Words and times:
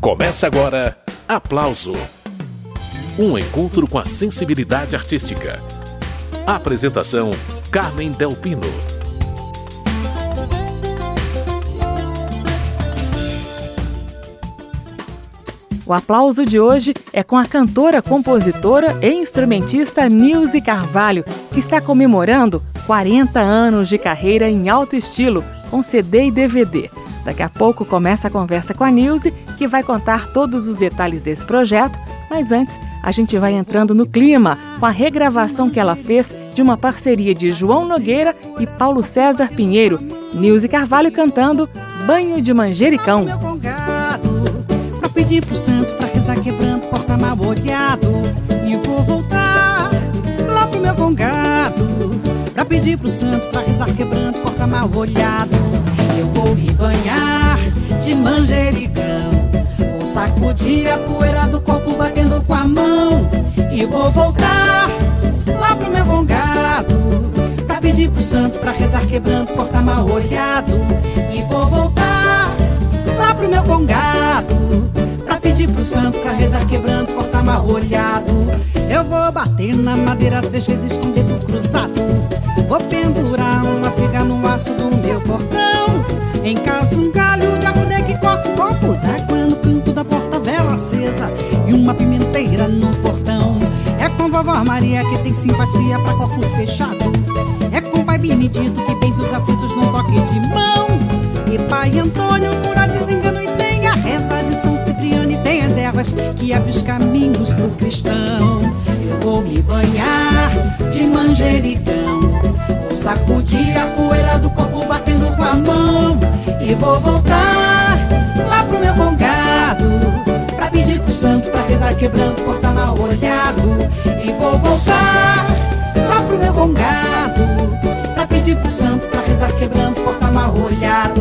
Começa 0.00 0.46
agora 0.46 0.96
Aplauso 1.28 1.92
um 3.18 3.36
encontro 3.36 3.86
com 3.86 3.98
a 3.98 4.04
sensibilidade 4.06 4.96
artística. 4.96 5.60
Apresentação: 6.46 7.32
Carmen 7.70 8.12
Delpino. 8.12 8.62
O 15.84 15.92
aplauso 15.92 16.46
de 16.46 16.58
hoje 16.58 16.94
é 17.12 17.22
com 17.22 17.36
a 17.36 17.44
cantora, 17.44 18.00
compositora 18.00 18.96
e 19.02 19.12
instrumentista 19.12 20.08
Nilce 20.08 20.62
Carvalho, 20.62 21.24
que 21.52 21.58
está 21.58 21.78
comemorando 21.78 22.62
40 22.86 23.38
anos 23.38 23.88
de 23.88 23.98
carreira 23.98 24.48
em 24.48 24.70
alto 24.70 24.96
estilo, 24.96 25.44
com 25.70 25.82
CD 25.82 26.28
e 26.28 26.30
DVD. 26.30 26.88
Daqui 27.24 27.42
a 27.42 27.48
pouco 27.50 27.84
começa 27.84 28.28
a 28.28 28.30
conversa 28.30 28.72
com 28.72 28.82
a 28.82 28.90
Nilce, 28.90 29.32
que 29.60 29.66
vai 29.66 29.82
contar 29.82 30.28
todos 30.28 30.66
os 30.66 30.78
detalhes 30.78 31.20
desse 31.20 31.44
projeto, 31.44 31.98
mas 32.30 32.50
antes 32.50 32.80
a 33.02 33.12
gente 33.12 33.36
vai 33.36 33.52
entrando 33.52 33.94
no 33.94 34.06
clima 34.06 34.58
com 34.78 34.86
a 34.86 34.90
regravação 34.90 35.68
que 35.68 35.78
ela 35.78 35.94
fez 35.94 36.34
de 36.54 36.62
uma 36.62 36.78
parceria 36.78 37.34
de 37.34 37.52
João 37.52 37.84
Nogueira 37.84 38.34
e 38.58 38.66
Paulo 38.66 39.02
César 39.02 39.50
Pinheiro. 39.54 39.98
Nilce 40.32 40.66
Carvalho 40.66 41.12
cantando 41.12 41.68
Banho 42.06 42.40
de 42.40 42.54
Manjericão. 42.54 43.26
Pra 44.98 45.10
pedir 45.10 45.44
pro 45.44 45.54
santo, 45.54 45.92
pra 45.92 46.06
rezar 46.06 46.40
quebrando, 46.40 46.86
corta 46.86 47.18
mal 47.18 47.36
olhado. 47.38 48.08
E 48.66 48.76
vou 48.76 49.00
voltar 49.00 49.90
lá 50.50 50.66
pro 50.68 50.80
meu 50.80 50.94
congado. 50.94 51.84
Pra 52.54 52.64
pedir 52.64 52.96
pro 52.96 53.10
santo, 53.10 53.46
pra 53.48 53.60
rezar 53.60 53.94
quebrando, 53.94 54.40
corta 54.40 54.66
mal 54.66 54.88
olhado. 54.94 55.50
Eu 56.18 56.26
vou 56.28 56.54
me 56.54 56.70
banhar 56.72 57.58
de 58.02 58.14
manjericão. 58.14 59.09
Sacudir 60.10 60.92
a 60.92 60.98
poeira 60.98 61.46
do 61.46 61.60
corpo 61.60 61.94
batendo 61.94 62.44
com 62.44 62.52
a 62.52 62.64
mão. 62.64 63.30
E 63.70 63.86
vou 63.86 64.10
voltar 64.10 64.88
lá 65.56 65.76
pro 65.76 65.88
meu 65.88 66.04
congado. 66.04 66.96
Pra 67.64 67.80
pedir 67.80 68.10
pro 68.10 68.20
santo, 68.20 68.58
pra 68.58 68.72
rezar 68.72 69.06
quebrando, 69.06 69.52
cortar 69.52 69.84
mal 69.84 70.04
olhado. 70.10 70.72
E 71.32 71.42
vou 71.44 71.64
voltar 71.66 72.52
lá 73.16 73.32
pro 73.36 73.48
meu 73.48 73.62
congado. 73.62 74.56
Pra 75.24 75.38
pedir 75.38 75.68
pro 75.68 75.84
santo, 75.84 76.18
pra 76.18 76.32
rezar 76.32 76.66
quebrando, 76.66 77.14
cortar 77.14 77.44
mal 77.44 77.64
olhado. 77.64 78.32
Eu 78.90 79.04
vou 79.04 79.30
bater 79.30 79.76
na 79.76 79.94
madeira 79.94 80.42
três 80.42 80.66
vezes 80.66 80.96
com 80.96 81.06
o 81.06 81.12
dedo 81.12 81.46
cruzado. 81.46 82.02
Vou 82.68 82.80
pendurar 82.80 83.64
uma 83.64 83.92
figa 83.92 84.24
no 84.24 84.44
aço 84.48 84.74
do 84.74 84.90
meu 84.96 85.20
portão. 85.20 86.04
Em 86.42 86.56
casa 86.56 86.96
um 86.96 87.12
pimenteira 92.40 92.68
no 92.68 92.88
portão. 92.96 93.56
É 93.98 94.08
com 94.10 94.30
vovó 94.30 94.64
Maria 94.64 95.04
que 95.04 95.18
tem 95.18 95.34
simpatia 95.34 95.98
pra 95.98 96.14
corpo 96.14 96.42
fechado. 96.56 97.12
É 97.72 97.80
com 97.80 98.04
pai 98.04 98.18
Benedito 98.18 98.80
que 98.84 98.94
benze 98.96 99.20
os 99.20 99.32
aflitos 99.32 99.74
num 99.76 99.92
toque 99.92 100.20
de 100.20 100.40
mão. 100.48 100.86
E 101.52 101.58
pai 101.68 101.98
Antônio 101.98 102.50
cura 102.62 102.86
desengano 102.86 103.42
e 103.42 103.48
tem 103.56 103.86
a 103.86 103.94
reza 103.94 104.42
de 104.42 104.54
São 104.54 104.76
Cipriano 104.84 105.30
e 105.30 105.36
tem 105.38 105.60
as 105.62 105.76
ervas 105.76 106.14
que 106.38 106.52
abre 106.52 106.70
os 106.70 106.82
caminhos 106.82 107.50
pro 107.50 107.68
cristão. 107.70 108.60
Eu 109.08 109.18
vou 109.20 109.42
me 109.42 109.60
banhar 109.60 110.50
de 110.92 111.04
manjericão. 111.06 112.20
Vou 112.88 112.96
sacudir 112.96 113.76
a 113.76 113.88
poeira 113.88 114.38
do 114.38 114.48
corpo 114.50 114.86
batendo 114.86 115.36
com 115.36 115.44
a 115.44 115.54
mão. 115.54 116.18
E 116.60 116.74
vou 116.74 117.00
rezar 121.70 121.94
quebrando, 121.94 122.42
cortar 122.44 122.74
mal 122.74 122.98
olhado. 122.98 123.60
E 124.24 124.32
vou 124.32 124.58
voltar 124.58 125.46
lá 126.08 126.22
pro 126.26 126.38
meu 126.38 126.52
congado. 126.52 127.42
Pra 128.14 128.26
pedir 128.26 128.56
pro 128.56 128.70
santo, 128.70 129.06
pra 129.08 129.20
rezar 129.20 129.52
quebrando, 129.52 130.00
cortar 130.02 130.32
mal 130.32 130.52
olhado. 130.58 131.20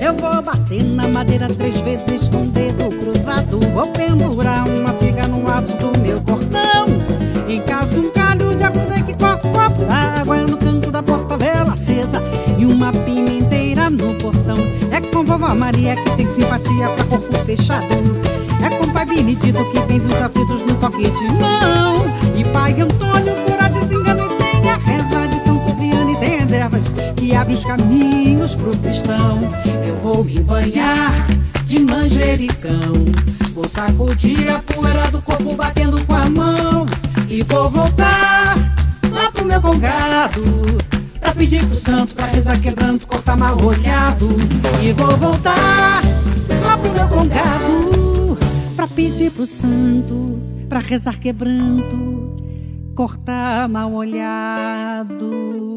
Eu 0.00 0.14
vou 0.14 0.42
bater 0.42 0.82
na 0.82 1.06
madeira 1.08 1.46
três 1.48 1.78
vezes 1.82 2.28
com 2.28 2.42
o 2.42 2.46
dedo 2.46 2.88
cruzado. 2.98 3.60
Vou 3.72 3.86
pendurar 3.88 4.66
uma 4.66 4.92
figa 4.94 5.28
no 5.28 5.48
aço 5.50 5.76
do 5.76 5.98
meu 6.00 6.20
cordão. 6.22 6.86
Em 7.46 7.60
casa 7.60 8.00
um 8.00 8.10
galho 8.10 8.56
de 8.56 8.64
arruda 8.64 9.02
que 9.02 9.14
corta 9.14 9.46
um 9.46 9.52
copo 9.52 9.84
d'água 9.84 10.36
no 10.38 10.56
canto 10.56 10.90
da 10.90 11.02
porta, 11.02 11.36
vela 11.36 11.74
acesa 11.74 12.22
e 12.58 12.64
uma 12.64 12.90
pimenteira 12.92 13.90
no 13.90 14.14
portão. 14.14 14.56
É 14.90 15.00
com 15.00 15.22
vovó 15.22 15.54
Maria 15.54 15.94
que 15.96 16.16
tem 16.16 16.26
simpatia 16.26 16.88
pra 16.88 17.04
corpo 17.04 17.34
fechado. 17.44 18.51
É 18.62 18.70
com 18.70 18.88
pai 18.92 19.04
Benedito 19.04 19.64
que 19.70 19.80
tem 19.80 19.96
os 19.96 20.22
aflitos 20.22 20.62
no 20.64 20.74
toque 20.74 21.10
de 21.10 21.24
mão. 21.32 22.06
E 22.36 22.44
pai 22.44 22.80
Antônio 22.80 23.34
cura 23.44 23.68
desengano 23.68 24.26
e 24.26 24.36
tem 24.36 24.70
a 24.70 24.76
reza 24.76 25.28
de 25.28 25.40
São 25.40 25.66
Cipriano 25.66 26.12
e 26.12 26.16
tem 26.16 26.36
as 26.36 26.52
ervas 26.52 26.92
que 27.16 27.34
abrem 27.34 27.56
os 27.56 27.64
caminhos 27.64 28.54
pro 28.54 28.76
cristão. 28.78 29.40
Eu 29.86 29.96
vou 29.96 30.22
me 30.22 30.38
banhar 30.40 31.26
de 31.64 31.80
manjericão. 31.80 32.92
Vou 33.52 33.68
sacudir 33.68 34.48
a 34.48 34.60
poeira 34.60 35.10
do 35.10 35.20
corpo 35.20 35.54
batendo 35.54 36.00
com 36.06 36.14
a 36.14 36.30
mão. 36.30 36.86
E 37.28 37.42
vou 37.42 37.68
voltar 37.68 38.56
lá 39.10 39.30
pro 39.32 39.44
meu 39.44 39.60
congado. 39.60 40.42
Pra 41.18 41.34
pedir 41.34 41.64
pro 41.66 41.74
santo, 41.74 42.14
pra 42.14 42.26
rezar 42.26 42.60
quebrando, 42.60 43.06
cortar 43.06 43.36
mal 43.36 43.56
olhado. 43.62 44.28
E 44.82 44.92
vou 44.92 45.16
voltar 45.16 46.02
lá 46.62 46.76
pro 46.76 46.92
meu 46.92 47.08
congado. 47.08 48.01
Pra 48.82 48.88
pedir 48.88 49.30
pro 49.30 49.46
santo, 49.46 50.40
pra 50.68 50.80
rezar 50.80 51.20
quebrando, 51.20 52.34
cortar 52.96 53.68
mal 53.68 53.92
olhado. 53.92 55.71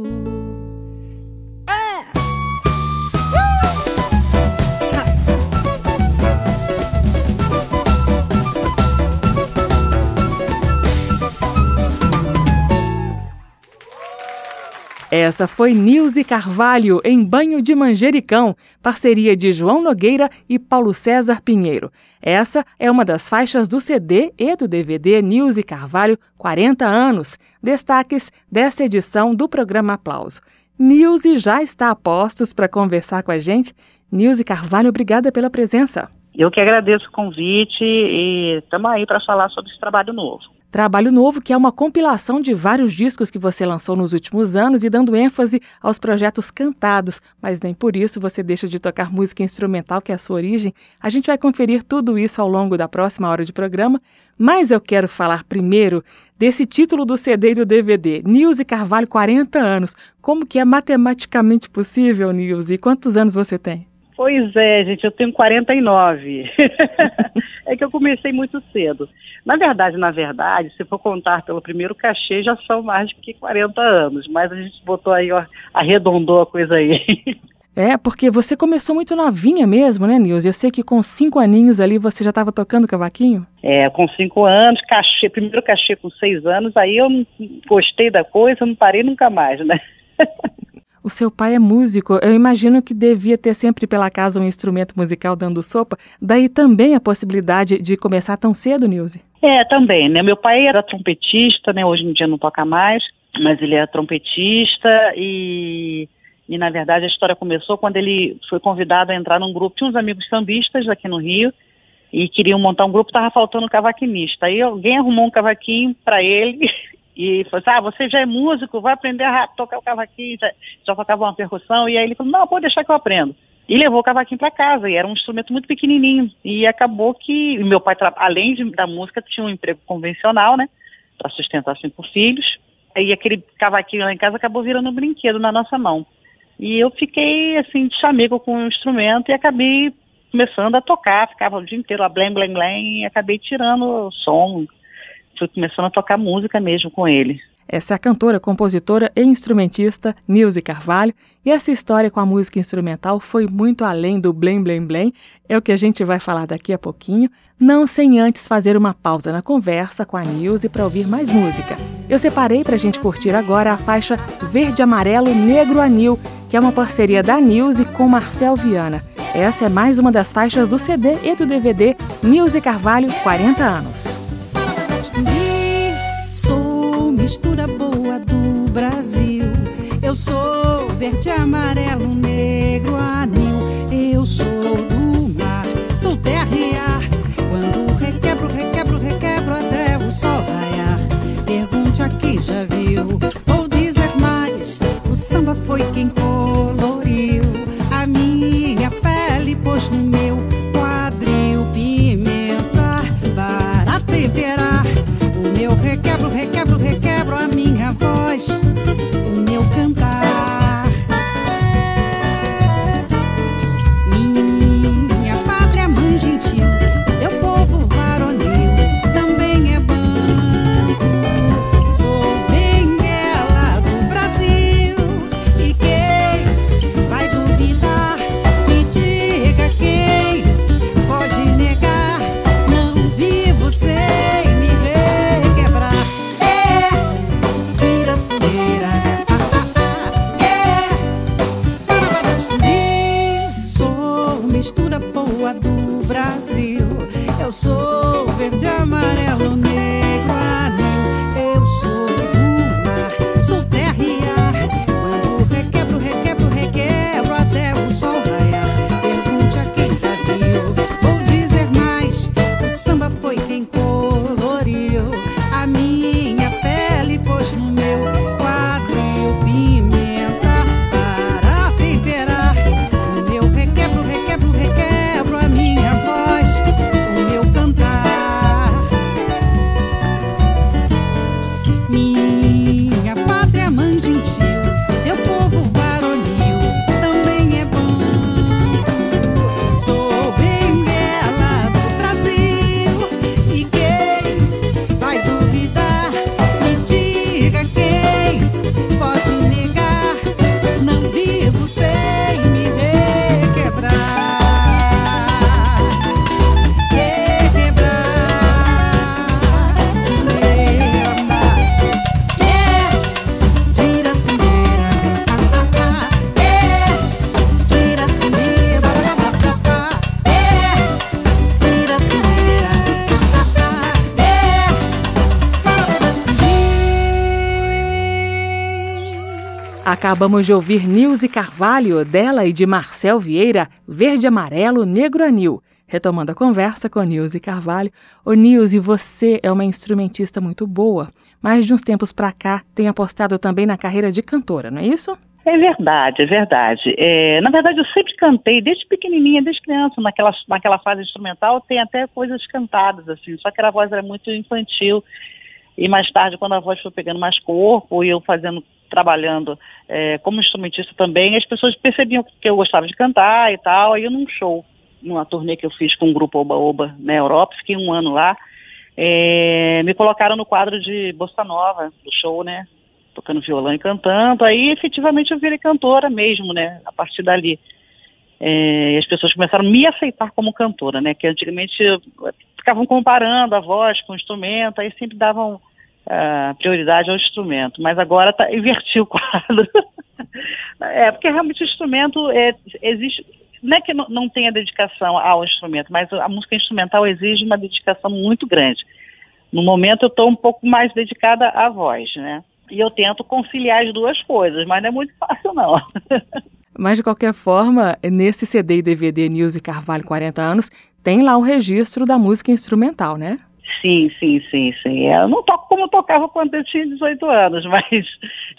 Essa 15.11 15.47
foi 15.47 15.73
Nilce 15.73 16.23
Carvalho 16.23 16.99
em 17.03 17.23
Banho 17.23 17.61
de 17.61 17.75
Manjericão, 17.75 18.55
parceria 18.81 19.37
de 19.37 19.51
João 19.51 19.81
Nogueira 19.81 20.27
e 20.49 20.57
Paulo 20.57 20.95
César 20.95 21.41
Pinheiro. 21.43 21.91
Essa 22.19 22.65
é 22.79 22.89
uma 22.89 23.05
das 23.05 23.29
faixas 23.29 23.67
do 23.67 23.79
CD 23.79 24.33
e 24.35 24.55
do 24.55 24.67
DVD 24.67 25.21
Nilce 25.21 25.61
Carvalho 25.61 26.17
40 26.39 26.85
anos, 26.85 27.37
destaques 27.61 28.31
dessa 28.51 28.83
edição 28.83 29.35
do 29.35 29.47
programa 29.47 29.93
Aplauso. 29.93 30.41
Nilce 30.77 31.37
já 31.37 31.61
está 31.61 31.91
a 31.91 31.95
postos 31.95 32.51
para 32.51 32.67
conversar 32.67 33.21
com 33.21 33.31
a 33.31 33.37
gente. 33.37 33.73
Nilce 34.11 34.43
Carvalho, 34.43 34.89
obrigada 34.89 35.31
pela 35.31 35.51
presença. 35.51 36.09
Eu 36.33 36.49
que 36.49 36.59
agradeço 36.59 37.07
o 37.07 37.11
convite 37.11 37.83
e 37.83 38.57
estamos 38.57 38.89
aí 38.91 39.05
para 39.05 39.21
falar 39.21 39.49
sobre 39.49 39.69
esse 39.69 39.79
trabalho 39.79 40.11
novo. 40.13 40.54
Trabalho 40.75 41.09
novo 41.09 41.41
que 41.41 41.53
é 41.53 41.57
uma 41.57 41.71
compilação 41.71 42.41
de 42.41 42.53
vários 42.53 42.91
discos 42.91 43.31
que 43.31 43.39
você 43.39 43.65
lançou 43.65 43.95
nos 43.95 44.11
últimos 44.11 44.57
anos 44.57 44.83
e 44.83 44.89
dando 44.89 45.15
ênfase 45.15 45.61
aos 45.81 45.97
projetos 45.97 46.51
cantados, 46.51 47.21
mas 47.41 47.61
nem 47.61 47.73
por 47.73 47.95
isso 47.95 48.19
você 48.19 48.43
deixa 48.43 48.67
de 48.67 48.77
tocar 48.77 49.09
música 49.09 49.41
instrumental, 49.41 50.01
que 50.01 50.11
é 50.11 50.15
a 50.15 50.17
sua 50.17 50.35
origem. 50.35 50.73
A 50.99 51.09
gente 51.09 51.27
vai 51.27 51.37
conferir 51.37 51.81
tudo 51.81 52.19
isso 52.19 52.41
ao 52.41 52.49
longo 52.49 52.75
da 52.77 52.89
próxima 52.89 53.29
hora 53.29 53.45
de 53.45 53.53
programa, 53.53 54.01
mas 54.37 54.69
eu 54.69 54.81
quero 54.81 55.07
falar 55.07 55.45
primeiro 55.45 56.03
desse 56.37 56.65
título 56.65 57.05
do 57.05 57.15
CD 57.15 57.51
e 57.51 57.55
do 57.55 57.65
DVD, 57.65 58.21
Nilce 58.25 58.65
Carvalho, 58.65 59.07
40 59.07 59.57
anos. 59.57 59.95
Como 60.21 60.45
que 60.45 60.59
é 60.59 60.65
matematicamente 60.65 61.69
possível, 61.69 62.33
Nilce? 62.33 62.73
E 62.73 62.77
quantos 62.77 63.15
anos 63.15 63.33
você 63.33 63.57
tem? 63.57 63.87
Pois 64.15 64.55
é, 64.55 64.85
gente, 64.85 65.03
eu 65.03 65.11
tenho 65.11 65.33
49. 65.33 66.49
é 67.67 67.75
que 67.75 67.83
eu 67.83 67.91
comecei 67.91 68.31
muito 68.31 68.63
cedo. 68.71 69.09
Na 69.45 69.57
verdade, 69.57 69.97
na 69.97 70.09
verdade, 70.09 70.71
se 70.77 70.85
for 70.85 70.97
contar 70.99 71.43
pelo 71.43 71.61
primeiro 71.61 71.93
cachê, 71.93 72.41
já 72.41 72.55
são 72.65 72.81
mais 72.81 73.09
de 73.09 73.15
que 73.15 73.33
40 73.33 73.81
anos, 73.81 74.27
mas 74.29 74.51
a 74.51 74.55
gente 74.55 74.83
botou 74.85 75.11
aí, 75.11 75.31
ó, 75.31 75.43
arredondou 75.73 76.41
a 76.41 76.45
coisa 76.45 76.75
aí. 76.75 77.03
É, 77.77 77.97
porque 77.97 78.31
você 78.31 78.55
começou 78.55 78.95
muito 78.95 79.17
novinha 79.17 79.67
mesmo, 79.67 80.07
né, 80.07 80.17
Nilce? 80.17 80.47
Eu 80.47 80.53
sei 80.53 80.71
que 80.71 80.81
com 80.81 81.03
cinco 81.03 81.39
aninhos 81.39 81.81
ali 81.81 81.97
você 81.97 82.23
já 82.23 82.29
estava 82.29 82.49
tocando 82.49 82.87
cavaquinho. 82.87 83.45
É, 83.61 83.89
com 83.89 84.07
cinco 84.07 84.45
anos, 84.45 84.79
cachê, 84.87 85.27
primeiro 85.29 85.61
cachê 85.61 85.93
com 85.97 86.09
seis 86.11 86.45
anos, 86.45 86.71
aí 86.77 86.95
eu 86.95 87.09
gostei 87.67 88.09
da 88.09 88.23
coisa, 88.23 88.65
não 88.65 88.75
parei 88.75 89.03
nunca 89.03 89.29
mais, 89.29 89.59
né? 89.65 89.77
O 91.05 91.09
seu 91.11 91.29
pai 91.29 91.53
é 91.53 91.59
músico, 91.59 92.17
eu 92.23 92.33
imagino 92.33 92.81
que 92.81 92.91
devia 92.91 93.37
ter 93.37 93.53
sempre 93.53 93.85
pela 93.85 94.09
casa 94.09 94.41
um 94.41 94.43
instrumento 94.43 94.95
musical 94.97 95.35
dando 95.35 95.61
sopa, 95.61 95.95
daí 96.19 96.49
também 96.49 96.95
a 96.95 96.99
possibilidade 96.99 97.79
de 97.79 97.95
começar 97.95 98.35
tão 98.37 98.55
cedo, 98.55 98.87
Nilce? 98.87 99.21
É, 99.39 99.63
também, 99.65 100.09
né? 100.09 100.23
Meu 100.23 100.35
pai 100.35 100.65
era 100.65 100.81
trompetista, 100.81 101.71
né? 101.73 101.85
Hoje 101.85 102.01
em 102.01 102.11
dia 102.11 102.25
não 102.25 102.39
toca 102.39 102.65
mais, 102.65 103.03
mas 103.39 103.61
ele 103.61 103.75
é 103.75 103.85
trompetista 103.85 105.13
e, 105.15 106.09
e 106.49 106.57
na 106.57 106.71
verdade 106.71 107.05
a 107.05 107.07
história 107.07 107.35
começou 107.35 107.77
quando 107.77 107.97
ele 107.97 108.39
foi 108.49 108.59
convidado 108.59 109.11
a 109.11 109.15
entrar 109.15 109.39
num 109.39 109.53
grupo, 109.53 109.75
tinha 109.75 109.87
uns 109.87 109.95
amigos 109.95 110.27
sambistas 110.27 110.89
aqui 110.89 111.07
no 111.07 111.17
Rio, 111.17 111.53
e 112.11 112.27
queriam 112.27 112.57
montar 112.57 112.83
um 112.83 112.91
grupo, 112.91 113.11
estava 113.11 113.29
faltando 113.29 113.67
um 113.67 113.69
cavaquinista. 113.69 114.47
Aí 114.47 114.59
alguém 114.59 114.97
arrumou 114.97 115.27
um 115.27 115.31
cavaquinho 115.31 115.95
para 116.03 116.23
ele 116.23 116.67
e 117.15 117.45
falou 117.45 117.59
assim, 117.65 117.77
ah, 117.77 117.81
você 117.81 118.09
já 118.09 118.19
é 118.19 118.25
músico, 118.25 118.81
vai 118.81 118.93
aprender 118.93 119.23
a 119.23 119.47
tocar 119.47 119.77
o 119.77 119.81
cavaquinho, 119.81 120.37
já, 120.39 120.95
tocava 120.95 121.23
uma 121.23 121.33
percussão. 121.33 121.87
E 121.87 121.97
aí 121.97 122.03
ele 122.03 122.15
falou, 122.15 122.31
não, 122.31 122.47
pode 122.47 122.63
deixar 122.63 122.83
que 122.83 122.91
eu 122.91 122.95
aprendo. 122.95 123.35
E 123.67 123.77
levou 123.77 123.99
o 123.99 124.03
cavaquinho 124.03 124.37
para 124.37 124.51
casa, 124.51 124.89
e 124.89 124.95
era 124.95 125.07
um 125.07 125.13
instrumento 125.13 125.51
muito 125.51 125.67
pequenininho. 125.67 126.29
E 126.43 126.67
acabou 126.67 127.13
que 127.13 127.57
meu 127.63 127.79
pai, 127.79 127.95
além 128.17 128.53
de, 128.53 128.69
da 128.71 128.85
música, 128.85 129.21
tinha 129.21 129.45
um 129.45 129.49
emprego 129.49 129.79
convencional, 129.85 130.57
né, 130.57 130.67
para 131.17 131.31
sustentar 131.31 131.77
cinco 131.77 132.03
filhos. 132.11 132.45
E 132.95 133.11
aquele 133.11 133.43
cavaquinho 133.57 134.03
lá 134.03 134.13
em 134.13 134.17
casa 134.17 134.37
acabou 134.37 134.61
virando 134.61 134.89
um 134.89 134.93
brinquedo 134.93 135.39
na 135.39 135.51
nossa 135.51 135.77
mão. 135.77 136.05
E 136.59 136.77
eu 136.77 136.89
fiquei, 136.91 137.57
assim, 137.57 137.87
de 137.87 137.99
chamego 137.99 138.39
com 138.39 138.55
o 138.55 138.67
instrumento 138.67 139.29
e 139.29 139.33
acabei 139.33 139.93
começando 140.31 140.75
a 140.75 140.81
tocar, 140.81 141.29
ficava 141.29 141.57
o 141.57 141.65
dia 141.65 141.77
inteiro 141.77 142.03
a 142.03 142.09
blém, 142.09 142.33
blém, 142.33 142.51
blém, 142.51 143.01
e 143.01 143.05
acabei 143.05 143.37
tirando 143.39 143.85
o 143.85 144.11
som, 144.11 144.65
começando 145.53 145.85
a 145.85 145.91
tocar 145.91 146.17
música 146.17 146.59
mesmo 146.59 146.89
com 146.91 147.07
ele. 147.07 147.39
Essa 147.67 147.93
é 147.93 147.95
a 147.95 147.99
cantora, 147.99 148.39
compositora 148.39 149.11
e 149.15 149.23
instrumentista 149.23 150.15
Nilce 150.27 150.61
Carvalho, 150.61 151.13
e 151.43 151.49
essa 151.49 151.71
história 151.71 152.11
com 152.11 152.19
a 152.19 152.25
música 152.25 152.59
instrumental 152.59 153.19
foi 153.19 153.47
muito 153.47 153.83
além 153.83 154.19
do 154.19 154.31
blém 154.31 154.61
blém 154.61 154.85
blém, 154.85 155.13
é 155.49 155.57
o 155.57 155.61
que 155.61 155.71
a 155.71 155.77
gente 155.77 156.03
vai 156.03 156.19
falar 156.19 156.45
daqui 156.45 156.71
a 156.73 156.77
pouquinho, 156.77 157.29
não 157.59 157.87
sem 157.87 158.19
antes 158.19 158.47
fazer 158.47 158.77
uma 158.77 158.93
pausa 158.93 159.31
na 159.31 159.41
conversa 159.41 160.05
com 160.05 160.15
a 160.15 160.23
Nilce 160.23 160.69
para 160.69 160.83
ouvir 160.83 161.07
mais 161.07 161.29
música. 161.29 161.75
Eu 162.07 162.19
separei 162.19 162.63
para 162.63 162.75
a 162.75 162.79
gente 162.79 162.99
curtir 162.99 163.31
agora 163.31 163.73
a 163.73 163.77
faixa 163.77 164.15
Verde 164.51 164.83
Amarelo 164.83 165.33
Negro 165.33 165.81
Anil, 165.81 166.19
que 166.49 166.55
é 166.55 166.59
uma 166.59 166.71
parceria 166.71 167.23
da 167.23 167.39
Nilce 167.39 167.83
com 167.85 168.07
Marcel 168.07 168.55
Viana. 168.55 169.03
Essa 169.33 169.65
é 169.65 169.69
mais 169.69 169.97
uma 169.97 170.11
das 170.11 170.31
faixas 170.31 170.69
do 170.69 170.77
CD 170.77 171.17
e 171.23 171.35
do 171.35 171.45
DVD 171.45 171.95
Nilce 172.21 172.61
Carvalho 172.61 173.11
40 173.23 173.63
anos. 173.63 174.24
Sou 176.31 177.11
mistura 177.11 177.67
boa 177.67 178.19
do 178.19 178.71
Brasil. 178.71 179.43
Eu 180.01 180.15
sou 180.15 180.87
verde, 180.97 181.29
amarelo, 181.29 182.07
negro, 182.15 182.95
anil. 182.95 183.91
Eu 183.91 184.25
sou 184.25 184.45
do 184.45 185.37
mar, 185.37 185.65
sou 185.95 186.17
terra 186.17 186.55
e 186.55 186.75
ar. 186.75 187.01
Boa 245.23 245.53
do 245.53 246.05
Brasil. 246.07 246.85
Eu 247.39 247.51
sou 247.51 248.27
verde, 248.37 248.65
amarelo, 248.65 249.04
Acabamos 330.05 330.45
de 330.45 330.53
ouvir 330.53 330.87
Nilce 330.87 331.27
Carvalho, 331.27 332.05
dela 332.05 332.45
e 332.45 332.53
de 332.53 332.63
Marcel 332.63 333.19
Vieira, 333.19 333.67
Verde 333.87 334.27
Amarelo 334.27 334.85
Negro 334.85 335.23
Anil. 335.23 335.63
Retomando 335.87 336.31
a 336.31 336.35
conversa 336.35 336.87
com 336.87 337.01
Nilce 337.01 337.39
Carvalho. 337.39 337.89
Ô 338.23 338.33
Nilce, 338.33 338.77
você 338.77 339.39
é 339.41 339.51
uma 339.51 339.65
instrumentista 339.65 340.39
muito 340.39 340.67
boa, 340.67 341.07
mas 341.41 341.65
de 341.65 341.73
uns 341.73 341.81
tempos 341.81 342.13
pra 342.13 342.31
cá 342.31 342.61
tem 342.75 342.87
apostado 342.87 343.39
também 343.39 343.65
na 343.65 343.79
carreira 343.79 344.11
de 344.11 344.21
cantora, 344.21 344.69
não 344.69 344.79
é 344.79 344.85
isso? 344.85 345.17
É 345.43 345.57
verdade, 345.57 346.21
é 346.21 346.25
verdade. 346.27 346.95
É, 346.99 347.41
na 347.41 347.49
verdade, 347.49 347.79
eu 347.79 347.85
sempre 347.85 348.15
cantei, 348.15 348.61
desde 348.61 348.85
pequenininha, 348.85 349.41
desde 349.41 349.63
criança, 349.63 349.99
naquela, 349.99 350.31
naquela 350.47 350.77
fase 350.77 351.01
instrumental, 351.01 351.61
tem 351.61 351.79
até 351.79 352.05
coisas 352.05 352.45
cantadas, 352.45 353.09
assim, 353.09 353.35
só 353.39 353.49
que 353.49 353.59
a 353.59 353.71
voz 353.71 353.91
era 353.91 354.03
muito 354.03 354.29
infantil. 354.29 355.03
E 355.75 355.89
mais 355.89 356.09
tarde, 356.11 356.37
quando 356.37 356.53
a 356.53 356.59
voz 356.59 356.79
foi 356.79 356.91
pegando 356.91 357.19
mais 357.19 357.37
corpo 357.39 358.03
e 358.03 358.09
eu 358.09 358.21
fazendo, 358.21 358.63
trabalhando 358.89 359.57
é, 359.87 360.17
como 360.19 360.39
instrumentista 360.39 360.93
também, 360.95 361.35
as 361.35 361.45
pessoas 361.45 361.75
percebiam 361.75 362.23
que 362.23 362.49
eu 362.49 362.55
gostava 362.55 362.87
de 362.87 362.93
cantar 362.93 363.53
e 363.53 363.57
tal. 363.57 363.93
Aí 363.93 364.09
num 364.09 364.27
show, 364.27 364.65
numa 365.01 365.25
turnê 365.25 365.55
que 365.55 365.65
eu 365.65 365.71
fiz 365.71 365.95
com 365.95 366.09
o 366.09 366.13
grupo 366.13 366.39
Oba 366.39 366.55
Oba 366.55 366.95
na 366.99 367.13
Europa, 367.13 367.55
fiquei 367.57 367.75
um 367.75 367.91
ano 367.93 368.13
lá, 368.13 368.35
é, 368.97 369.83
me 369.83 369.93
colocaram 369.93 370.35
no 370.35 370.45
quadro 370.45 370.79
de 370.79 371.13
Bossa 371.13 371.43
Nova, 371.43 371.91
do 372.03 372.11
show, 372.21 372.43
né? 372.43 372.65
Tocando 373.13 373.41
violão 373.41 373.73
e 373.73 373.79
cantando. 373.79 374.45
Aí 374.45 374.71
efetivamente 374.71 375.31
eu 375.31 375.39
virei 375.39 375.57
cantora 375.57 376.09
mesmo, 376.09 376.53
né? 376.53 376.81
A 376.85 376.91
partir 376.91 377.23
dali. 377.23 377.59
É, 378.39 378.97
as 378.97 379.07
pessoas 379.07 379.33
começaram 379.33 379.65
a 379.65 379.69
me 379.69 379.85
aceitar 379.87 380.31
como 380.31 380.53
cantora, 380.53 381.01
né? 381.01 381.13
Que 381.13 381.27
antigamente 381.27 381.73
ficavam 382.57 382.85
comparando 382.85 383.55
a 383.55 383.59
voz 383.59 384.01
com 384.01 384.13
o 384.13 384.15
instrumento, 384.15 384.79
aí 384.79 384.91
sempre 384.97 385.17
davam 385.17 385.61
uh, 386.07 386.55
prioridade 386.55 387.09
ao 387.09 387.15
instrumento. 387.15 387.81
Mas 387.81 387.97
agora 387.97 388.33
tá, 388.33 388.51
invertiu 388.53 389.03
o 389.03 389.07
quadro. 389.07 389.67
é, 390.81 391.11
porque 391.11 391.29
realmente 391.29 391.63
o 391.63 391.65
instrumento 391.65 392.29
é, 392.31 392.55
existe. 392.81 393.25
Não 393.61 393.77
é 393.77 393.81
que 393.81 393.93
não, 393.93 394.07
não 394.09 394.29
tenha 394.29 394.51
dedicação 394.51 395.17
ao 395.17 395.43
instrumento, 395.43 395.91
mas 395.91 396.11
a 396.13 396.29
música 396.29 396.55
instrumental 396.55 397.07
exige 397.07 397.43
uma 397.45 397.57
dedicação 397.57 398.11
muito 398.11 398.45
grande. 398.45 398.85
No 399.51 399.63
momento 399.63 400.03
eu 400.03 400.07
estou 400.07 400.29
um 400.29 400.35
pouco 400.35 400.67
mais 400.67 400.93
dedicada 400.93 401.49
à 401.49 401.69
voz, 401.69 402.13
né? 402.15 402.43
E 402.69 402.79
eu 402.79 402.91
tento 402.91 403.23
conciliar 403.23 403.83
as 403.83 403.93
duas 403.93 404.21
coisas, 404.23 404.67
mas 404.67 404.81
não 404.83 404.89
é 404.89 404.91
muito 404.91 405.13
fácil, 405.17 405.53
não. 405.53 405.81
Mas, 406.77 406.97
de 406.97 407.03
qualquer 407.03 407.33
forma, 407.33 407.97
nesse 408.03 408.45
CD 408.45 408.77
e 408.77 408.81
DVD 408.81 409.29
News 409.29 409.55
e 409.55 409.61
Carvalho 409.61 410.03
40 410.03 410.41
anos, 410.41 410.69
tem 411.01 411.23
lá 411.23 411.37
o 411.37 411.41
registro 411.41 412.05
da 412.05 412.17
música 412.17 412.51
instrumental, 412.51 413.15
né? 413.15 413.39
Sim, 413.81 414.11
sim, 414.19 414.41
sim, 414.51 414.73
sim. 414.83 415.07
Eu 415.07 415.27
não 415.27 415.41
toco 415.43 415.67
como 415.67 415.85
eu 415.85 415.87
tocava 415.87 416.27
quando 416.29 416.53
eu 416.53 416.63
tinha 416.63 416.85
18 416.85 417.25
anos, 417.25 417.65
mas 417.69 417.85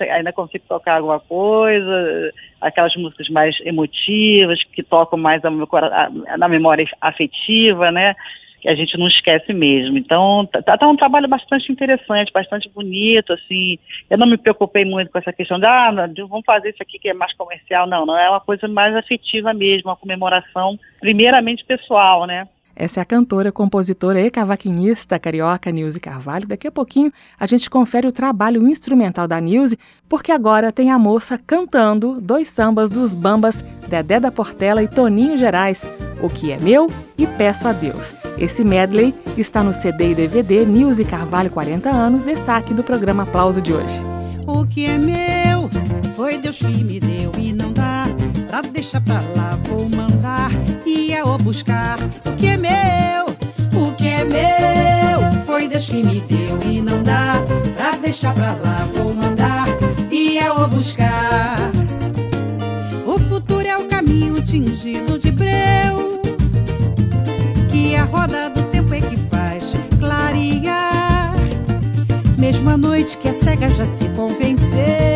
ainda 0.01 0.33
consigo 0.33 0.65
tocar 0.69 0.97
alguma 0.97 1.21
coisa, 1.21 2.33
aquelas 2.61 2.95
músicas 2.97 3.29
mais 3.29 3.57
emotivas, 3.61 4.63
que 4.65 4.83
tocam 4.83 5.19
mais 5.19 5.43
na 5.43 6.49
memória 6.49 6.87
afetiva, 7.01 7.91
né? 7.93 8.15
Que 8.61 8.69
a 8.69 8.75
gente 8.75 8.99
não 8.99 9.07
esquece 9.07 9.53
mesmo. 9.53 9.97
Então, 9.97 10.47
tá, 10.47 10.77
tá, 10.77 10.89
um 10.89 10.97
trabalho 10.97 11.29
bastante 11.29 11.71
interessante, 11.71 12.33
bastante 12.33 12.69
bonito, 12.69 13.33
assim. 13.33 13.79
Eu 14.11 14.19
não 14.19 14.27
me 14.27 14.37
preocupei 14.37 14.85
muito 14.85 15.11
com 15.11 15.19
essa 15.19 15.33
questão 15.33 15.59
de, 15.59 15.67
ah, 15.67 15.93
vamos 16.29 16.45
fazer 16.45 16.71
isso 16.71 16.83
aqui 16.83 16.99
que 16.99 17.09
é 17.09 17.15
mais 17.15 17.33
comercial. 17.35 17.87
Não, 17.87 18.05
não, 18.05 18.19
é 18.19 18.29
uma 18.29 18.41
coisa 18.41 18.67
mais 18.67 18.95
afetiva 18.97 19.53
mesmo, 19.53 19.91
uma 19.91 19.97
comemoração, 19.97 20.77
primeiramente 21.01 21.65
pessoal, 21.65 22.27
né? 22.27 22.49
Essa 22.79 23.01
é 23.01 23.03
a 23.03 23.07
cantora, 23.07 23.51
compositora 23.51 24.21
e 24.21 24.31
cavaquinista 24.31 25.19
carioca 25.19 25.73
Nilce 25.73 25.99
Carvalho. 25.99 26.47
Daqui 26.47 26.69
a 26.69 26.71
pouquinho 26.71 27.11
a 27.41 27.47
gente 27.47 27.71
confere 27.71 28.07
o 28.07 28.13
trabalho 28.13 28.69
instrumental 28.69 29.27
da 29.27 29.41
Nilce, 29.41 29.79
porque 30.07 30.31
agora 30.31 30.71
tem 30.71 30.91
a 30.91 30.99
moça 30.99 31.39
cantando 31.39 32.21
dois 32.21 32.51
sambas 32.51 32.91
dos 32.91 33.15
Bambas, 33.15 33.65
Dedé 33.89 34.21
da 34.21 34.31
Portela 34.31 34.83
e 34.83 34.89
Toninho 34.89 35.39
Gerais, 35.39 35.87
O 36.23 36.29
Que 36.29 36.53
É 36.53 36.59
Meu 36.61 36.89
e 37.17 37.27
Peço 37.27 37.67
a 37.67 37.73
Deus. 37.73 38.15
Esse 38.37 38.63
medley 38.63 39.15
está 39.39 39.63
no 39.63 39.73
CD 39.73 40.11
e 40.11 40.15
DVD 40.15 40.67
Nilce 40.67 41.05
Carvalho 41.05 41.51
40 41.51 41.89
anos, 41.89 42.23
destaque 42.25 42.75
do 42.75 42.83
programa 42.83 43.23
Aplauso 43.23 43.63
de 43.63 43.73
hoje. 43.73 44.03
O 44.47 44.67
que 44.67 44.85
é 44.85 44.99
meu 44.99 45.71
foi 46.15 46.37
Deus 46.37 46.59
que 46.59 46.85
me 46.85 47.01
deu 47.01 47.33
e 47.39 47.55
não 47.55 47.73
dá 47.73 47.96
pra 48.47 48.63
deixar 48.63 49.01
pra 49.01 49.21
lá, 49.35 49.59
vou 49.65 49.89
mandar 49.89 50.51
e 50.85 51.13
eu 51.13 51.37
buscar 51.39 51.99
o 52.25 52.33
que 52.37 52.47
é 52.47 52.57
meu, 52.57 53.27
o 53.75 53.93
que 53.93 54.09
é 54.09 54.25
meu. 54.25 55.45
Foi 55.45 55.69
Deus 55.69 55.87
que 55.87 56.03
me 56.03 56.21
deu 56.21 56.59
e 56.71 56.81
não 56.81 57.03
dá 57.03 57.43
pra 57.77 57.93
deixar 57.97 58.35
pra 58.35 58.53
lá, 58.53 58.89
vou 58.95 59.13
mandar 59.13 59.67
e 60.11 60.39
eu 60.39 60.67
buscar. 60.69 61.59
O 63.05 63.19
futuro 63.19 63.67
é 63.67 63.77
o 63.77 63.87
caminho 63.87 64.41
tingido 64.43 65.19
de 65.19 65.31
breu, 65.31 66.21
que 67.69 67.95
a 67.97 68.05
roda 68.05 68.51
do 68.51 68.63
tempo 68.65 68.95
é 68.95 69.01
que 69.01 69.17
faz 69.17 69.79
clarear. 69.99 71.35
Mesmo 72.39 72.71
a 72.71 72.77
noite 72.77 73.17
que 73.19 73.29
a 73.29 73.35
cega 73.35 73.69
já 73.71 73.87
se 73.87 74.09
convenceu 74.11 75.16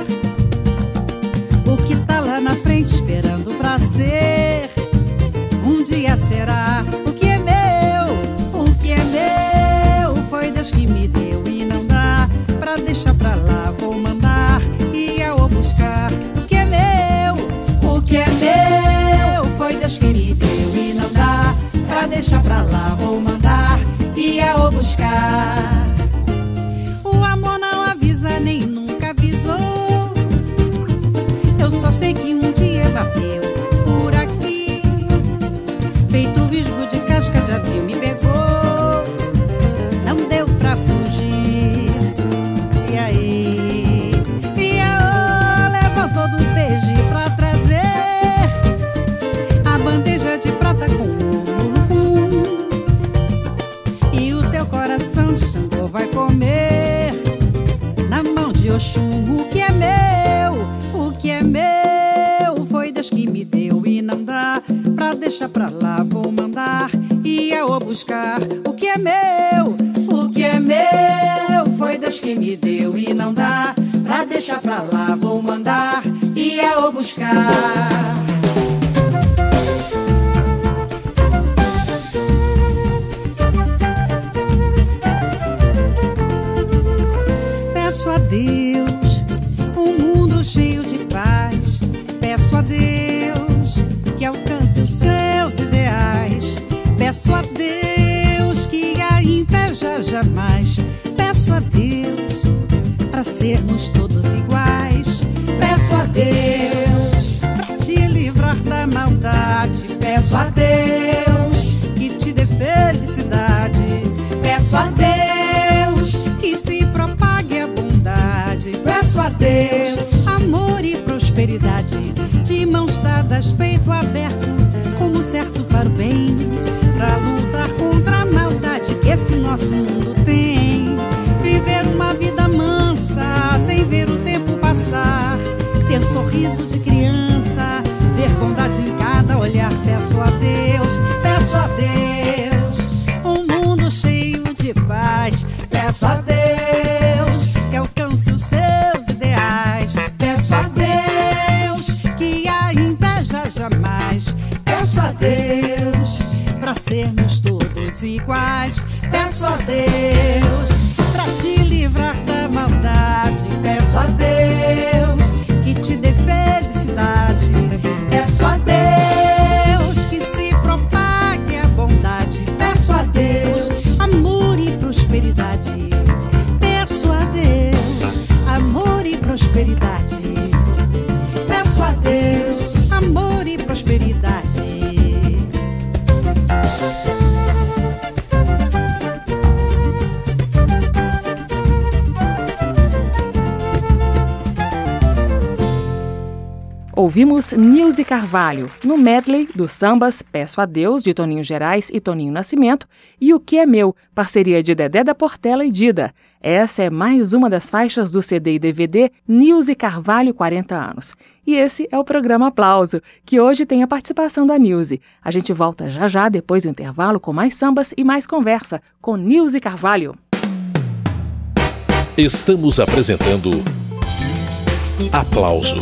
pra 22.51 22.63
lá. 22.63 22.95
Vou 22.95 23.21
mandar 23.21 23.79
e 24.15 24.39
eu 24.39 24.57
vou 24.57 24.71
buscar. 24.71 25.71
sei 31.91 32.13
que 32.13 32.33
um 32.33 32.39
dia 32.39 32.40
bateu 32.40 32.40
Xangô 55.61 55.87
vai 55.87 56.07
comer 56.07 57.13
na 58.09 58.23
mão 58.23 58.51
de 58.51 58.71
Oxum 58.71 59.39
o 59.39 59.45
que 59.49 59.59
é 59.59 59.71
meu, 59.71 60.63
o 60.93 61.11
que 61.19 61.29
é 61.29 61.43
meu. 61.43 61.71
Deus 63.01 63.09
que 63.09 63.27
me 63.31 63.43
deu 63.43 63.81
e 63.87 63.99
não 63.99 64.23
dá 64.23 64.61
pra 64.95 65.15
deixar 65.15 65.49
pra 65.49 65.71
lá. 65.71 66.03
Vou 66.03 66.31
mandar 66.31 66.91
e 67.23 67.51
eu 67.51 67.79
buscar 67.79 68.39
o 68.67 68.73
que 68.73 68.85
é 68.85 68.95
meu, 68.95 69.75
o 70.15 70.29
que 70.29 70.43
é 70.43 70.59
meu. 70.59 71.77
Foi 71.79 71.97
Deus 71.97 72.19
que 72.19 72.35
me 72.35 72.55
deu 72.55 72.95
e 72.95 73.11
não 73.11 73.33
dá 73.33 73.73
pra 74.03 74.23
deixar 74.23 74.61
pra 74.61 74.83
lá. 74.83 75.15
Vou 75.15 75.41
mandar 75.41 76.03
e 76.35 76.59
eu 76.59 76.91
buscar. 76.91 77.89
Peço 88.01 88.09
a 88.09 88.17
Deus 88.17 89.23
um 89.77 89.95
mundo 89.99 90.43
cheio 90.43 90.81
de 90.81 90.97
paz. 91.05 91.81
Peço 92.19 92.55
a 92.55 92.61
Deus 92.61 93.75
Peço 96.97 97.31
a 97.35 97.43
Deus 97.43 98.65
que 98.65 98.99
a 98.99 99.21
inveja 99.21 100.01
jamais. 100.01 100.77
Peço 101.15 101.53
a 101.53 101.59
Deus 101.59 102.41
para 103.11 103.23
sermos 103.23 103.89
todos 103.89 104.25
iguais. 104.33 105.23
Peço 105.59 105.93
a 105.93 106.05
Deus 106.05 107.39
para 107.39 107.77
te 107.77 108.07
livrar 108.07 108.55
da 108.55 108.87
maldade. 108.87 109.83
Peço 109.99 110.35
a 110.35 110.45
Deus 110.45 110.70
mãos 123.31 123.51
dadas, 123.51 123.53
peito 123.53 123.91
aberto, 123.91 124.47
como 124.97 125.23
certo 125.23 125.63
para 125.63 125.87
o 125.87 125.91
bem 125.91 126.27
pra 126.97 127.15
lutar 127.17 127.69
contra 127.75 128.17
a 128.21 128.25
maldade 128.25 128.93
que 128.95 129.09
esse 129.09 129.35
nosso 129.35 129.73
mundo 129.73 130.13
tem. 130.25 130.97
Viver 131.41 131.87
uma 131.93 132.13
vida 132.13 132.47
mansa, 132.47 133.23
sem 133.65 133.85
ver 133.85 134.09
o 134.09 134.17
tempo 134.19 134.57
passar. 134.57 135.37
Ter 135.87 136.03
sorriso 136.03 136.65
de 136.65 136.79
criança, 136.79 137.81
ver 138.15 138.29
bondade 138.39 138.81
em 138.81 138.95
cada 138.97 139.37
olhar. 139.37 139.71
Peço 139.85 140.19
a 140.19 140.25
Deus, 140.25 140.99
peço 141.23 141.57
a 141.57 141.67
Deus, 141.67 142.10
Ouvimos 197.01 197.51
Nilce 197.51 198.05
Carvalho, 198.05 198.69
no 198.83 198.95
medley 198.95 199.49
dos 199.55 199.71
sambas 199.71 200.21
Peço 200.21 200.61
a 200.61 200.67
Deus, 200.67 201.01
de 201.01 201.15
Toninho 201.15 201.43
Gerais 201.43 201.89
e 201.91 201.99
Toninho 201.99 202.31
Nascimento, 202.31 202.87
e 203.19 203.33
O 203.33 203.39
Que 203.39 203.57
É 203.57 203.65
Meu, 203.65 203.95
parceria 204.13 204.61
de 204.61 204.75
Dedé 204.75 205.03
da 205.03 205.15
Portela 205.15 205.65
e 205.65 205.71
Dida. 205.71 206.13
Essa 206.39 206.83
é 206.83 206.91
mais 206.91 207.33
uma 207.33 207.49
das 207.49 207.71
faixas 207.71 208.11
do 208.11 208.21
CD 208.21 208.53
e 208.53 208.59
DVD 208.59 209.09
Nilce 209.27 209.73
Carvalho 209.73 210.31
40 210.31 210.75
anos. 210.75 211.15
E 211.43 211.55
esse 211.55 211.87
é 211.91 211.97
o 211.97 212.03
programa 212.03 212.49
Aplauso, 212.49 213.01
que 213.25 213.39
hoje 213.39 213.65
tem 213.65 213.81
a 213.81 213.87
participação 213.87 214.45
da 214.45 214.59
Nilce. 214.59 215.01
A 215.23 215.31
gente 215.31 215.51
volta 215.51 215.89
já 215.89 216.07
já, 216.07 216.29
depois 216.29 216.61
do 216.61 216.69
intervalo, 216.69 217.19
com 217.19 217.33
mais 217.33 217.55
sambas 217.55 217.95
e 217.97 218.03
mais 218.03 218.27
conversa 218.27 218.79
com 219.01 219.15
Nilce 219.15 219.59
Carvalho. 219.59 220.15
Estamos 222.15 222.79
apresentando 222.79 223.49
Aplauso 225.11 225.79